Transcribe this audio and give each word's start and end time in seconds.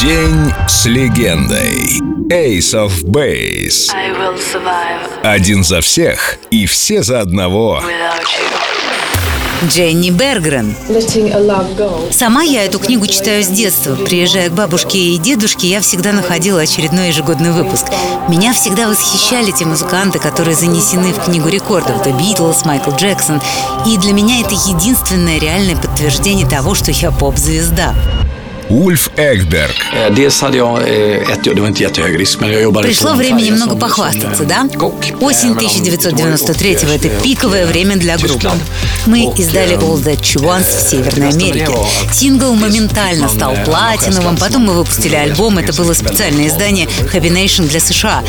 День 0.00 0.50
с 0.66 0.86
легендой. 0.86 2.00
Ace 2.30 2.72
of 2.72 3.04
Base. 3.04 3.90
I 3.92 4.10
will 4.12 4.34
survive 4.34 5.22
Один 5.22 5.62
за 5.62 5.82
всех 5.82 6.38
и 6.50 6.64
все 6.64 7.02
за 7.02 7.20
одного. 7.20 7.82
Дженни 9.66 10.08
Бергрен. 10.08 10.74
Сама 12.10 12.42
я 12.44 12.64
эту 12.64 12.78
книгу 12.78 13.06
читаю 13.08 13.44
с 13.44 13.48
детства. 13.48 13.94
Приезжая 13.94 14.48
к 14.48 14.54
бабушке 14.54 14.96
и 14.96 15.18
дедушке, 15.18 15.68
я 15.68 15.82
всегда 15.82 16.12
находила 16.12 16.62
очередной 16.62 17.08
ежегодный 17.08 17.52
выпуск. 17.52 17.84
Меня 18.30 18.54
всегда 18.54 18.88
восхищали 18.88 19.50
те 19.50 19.66
музыканты, 19.66 20.18
которые 20.18 20.56
занесены 20.56 21.12
в 21.12 21.22
книгу 21.22 21.48
рекордов. 21.48 22.06
The 22.06 22.18
Beatles, 22.18 22.64
Майкл 22.64 22.92
Джексон. 22.92 23.42
И 23.86 23.98
для 23.98 24.14
меня 24.14 24.40
это 24.40 24.54
единственное 24.54 25.38
реальное 25.38 25.76
подтверждение 25.76 26.48
того, 26.48 26.74
что 26.74 26.90
я 26.90 27.10
поп-звезда. 27.10 27.94
Ульф 28.70 29.10
Экберг. 29.16 29.74
Eh, 29.92 30.10
eh, 30.10 31.24
Пришло 32.82 33.14
время 33.14 33.40
немного 33.40 33.74
похвастаться, 33.74 34.44
да? 34.44 34.68
Осень 35.20 35.50
Eh, 35.50 35.54
mellan 35.54 35.56
1993 35.56 36.74
Göteborg 36.74 36.94
это 36.94 37.08
пиковое 37.20 37.66
время 37.66 37.96
для 37.96 38.16
группы. 38.16 38.52
Мы 39.06 39.32
издали 39.36 39.76
eh, 39.76 39.80
All 39.80 40.00
That 40.00 40.20
She 40.20 40.40
Wants 40.40 40.68
в 40.68 40.88
Северной 40.88 41.30
Америке. 41.30 41.74
Сингл 42.12 42.54
моментально 42.54 43.28
стал 43.28 43.56
платиновым, 43.64 44.36
потом 44.36 44.66
мы 44.66 44.74
выпустили 44.74 45.16
альбом, 45.16 45.58
это 45.58 45.72
было 45.72 45.92
специальное 45.92 46.46
издание 46.46 46.86
Happy 47.12 47.28
Nation 47.28 47.68
для 47.68 47.80
США 47.80 48.22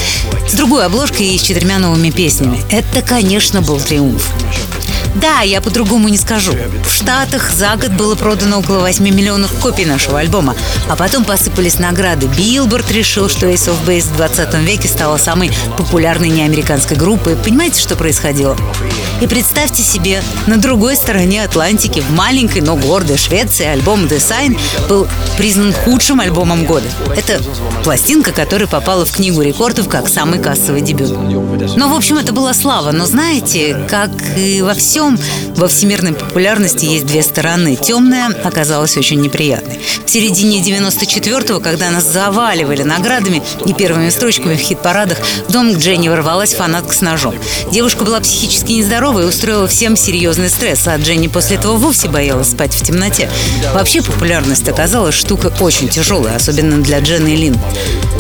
с 0.48 0.54
другой 0.54 0.86
обложкой 0.88 1.28
и 1.28 1.38
с 1.38 1.44
четырьмя 1.44 1.78
новыми 1.78 2.10
песнями. 2.10 2.62
Это, 2.72 3.04
конечно, 3.04 3.62
был 3.62 3.80
триумф. 3.80 4.28
Да, 5.16 5.42
я 5.42 5.62
по-другому 5.62 6.10
не 6.10 6.18
скажу. 6.18 6.54
В 6.84 6.90
Штатах 6.90 7.52
за 7.52 7.76
год 7.76 7.92
было 7.92 8.16
продано 8.16 8.60
около 8.60 8.80
8 8.80 9.04
миллионов 9.04 9.52
копий 9.62 9.86
нашего 9.86 10.20
альбома, 10.20 10.56
а 10.90 10.96
потом 10.96 11.26
посыпались 11.26 11.80
награды. 11.80 12.28
Билборд 12.28 12.90
решил, 12.92 13.30
что 13.30 13.48
Ace 13.48 13.70
of 13.70 13.86
Base 13.86 14.14
в 14.14 14.18
20 14.18 14.54
веке 14.56 14.88
стала 14.88 15.18
самой 15.18 15.52
популярной 15.78 16.30
неамериканской 16.30 16.98
группой. 16.98 17.36
Понимаете, 17.36 17.82
что 17.82 17.96
происходило? 17.96 18.58
И 19.20 19.28
представьте 19.28 19.84
себе, 19.84 20.24
на 20.48 20.58
другой 20.58 20.96
стороне 20.96 21.44
Атлантики, 21.44 22.00
в 22.00 22.12
маленькой, 22.12 22.62
но 22.62 22.76
гордой 22.76 23.18
Швеции, 23.18 23.66
альбом 23.66 24.06
Sign 24.06 24.60
был 24.88 25.08
признан 25.38 25.74
худшим 25.74 26.20
альбомом 26.20 26.66
года. 26.66 26.88
Это 27.16 27.42
пластинка, 27.84 28.32
которая 28.32 28.68
попала 28.68 29.06
в 29.06 29.12
книгу 29.12 29.42
рекордов 29.42 29.90
как 29.90 30.08
самый 30.08 30.40
кассовый 30.40 30.82
дебют. 30.82 31.12
Ну, 31.12 31.94
в 31.94 31.96
общем, 31.96 32.18
это 32.18 32.34
была 32.34 32.54
слава. 32.54 32.92
Но 32.92 33.06
знаете, 33.06 33.86
как 33.90 34.10
и 34.38 34.62
во 34.62 34.74
всем, 34.74 34.91
во 35.56 35.70
всемирной 35.70 36.12
популярности 36.12 36.84
есть 36.84 37.06
две 37.06 37.24
стороны. 37.24 37.78
Темная 37.78 38.28
оказалась 38.44 38.98
очень 38.98 39.22
неприятной. 39.22 39.80
В 40.06 40.10
середине 40.10 40.60
94-го, 40.60 41.62
когда 41.62 41.90
нас 41.92 42.04
заваливали 42.04 42.84
наградами 42.84 43.42
и 43.66 43.74
первыми 43.74 44.10
строчками 44.10 44.56
в 44.56 44.60
хит-парадах, 44.60 45.18
в 45.48 45.52
дом 45.52 45.74
к 45.74 45.78
Дженни 45.78 46.10
ворвалась 46.10 46.54
фанатка 46.54 46.94
с 46.94 47.00
ножом. 47.00 47.36
Девушка 47.72 48.04
была 48.04 48.20
психически 48.20 48.74
нездорова 48.74 49.22
и 49.22 49.26
устроила 49.26 49.66
всем 49.66 49.96
серьезный 49.96 50.50
стресс, 50.50 50.86
а 50.88 50.98
Дженни 50.98 51.28
после 51.28 51.56
этого 51.56 51.78
вовсе 51.78 52.10
боялась 52.10 52.52
спать 52.52 52.76
в 52.76 52.84
темноте. 52.84 53.30
Вообще 53.74 54.02
популярность 54.02 54.68
оказалась 54.68 55.16
штукой 55.16 55.52
очень 55.62 55.88
тяжелой, 55.88 56.36
особенно 56.36 56.84
для 56.84 57.00
Дженны 57.00 57.34
и 57.34 57.38
Лин. 57.38 57.58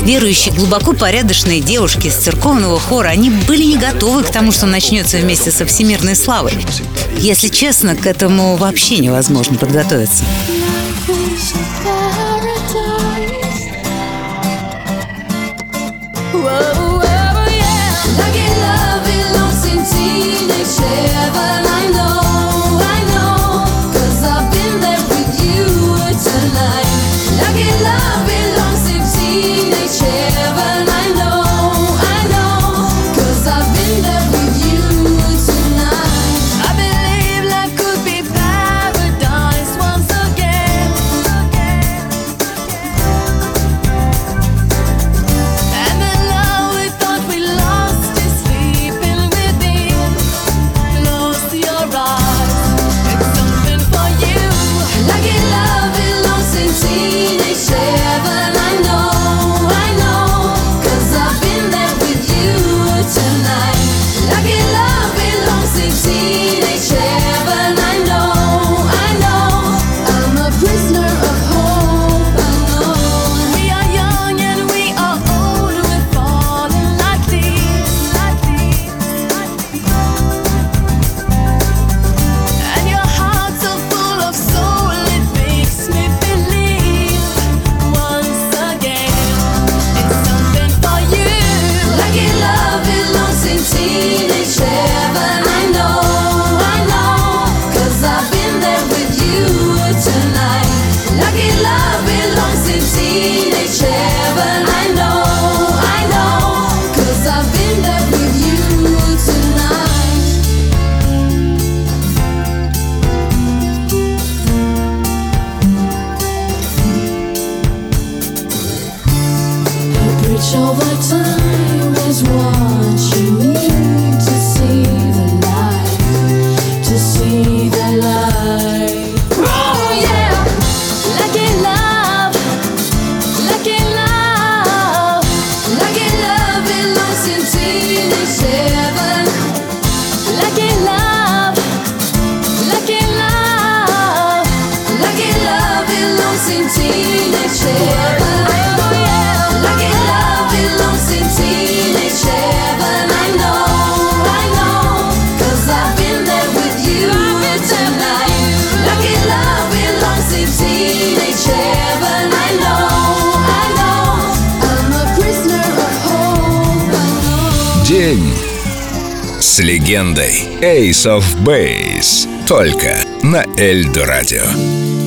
Верующие, 0.03 0.53
глубоко 0.53 0.93
порядочные 0.93 1.59
девушки 1.59 2.07
из 2.07 2.15
церковного 2.15 2.79
хора, 2.79 3.09
они 3.09 3.29
были 3.29 3.63
не 3.63 3.77
готовы 3.77 4.23
к 4.23 4.31
тому, 4.31 4.51
что 4.51 4.65
начнется 4.65 5.17
вместе 5.17 5.51
со 5.51 5.65
всемирной 5.65 6.15
славой. 6.15 6.53
Если 7.17 7.49
честно, 7.49 7.95
к 7.95 8.05
этому 8.05 8.55
вообще 8.55 8.97
невозможно 8.97 9.57
подготовиться. 9.57 10.23
I 21.13 21.50
see 127.01 127.69
the 127.69 127.87
light, 128.03 128.90
День 167.91 168.33
с 169.41 169.59
легендой. 169.59 170.31
Ace 170.61 171.05
of 171.05 171.25
Base. 171.43 172.25
Только 172.47 173.03
на 173.21 173.43
Эльдо 173.57 174.05
Радио. 174.05 175.00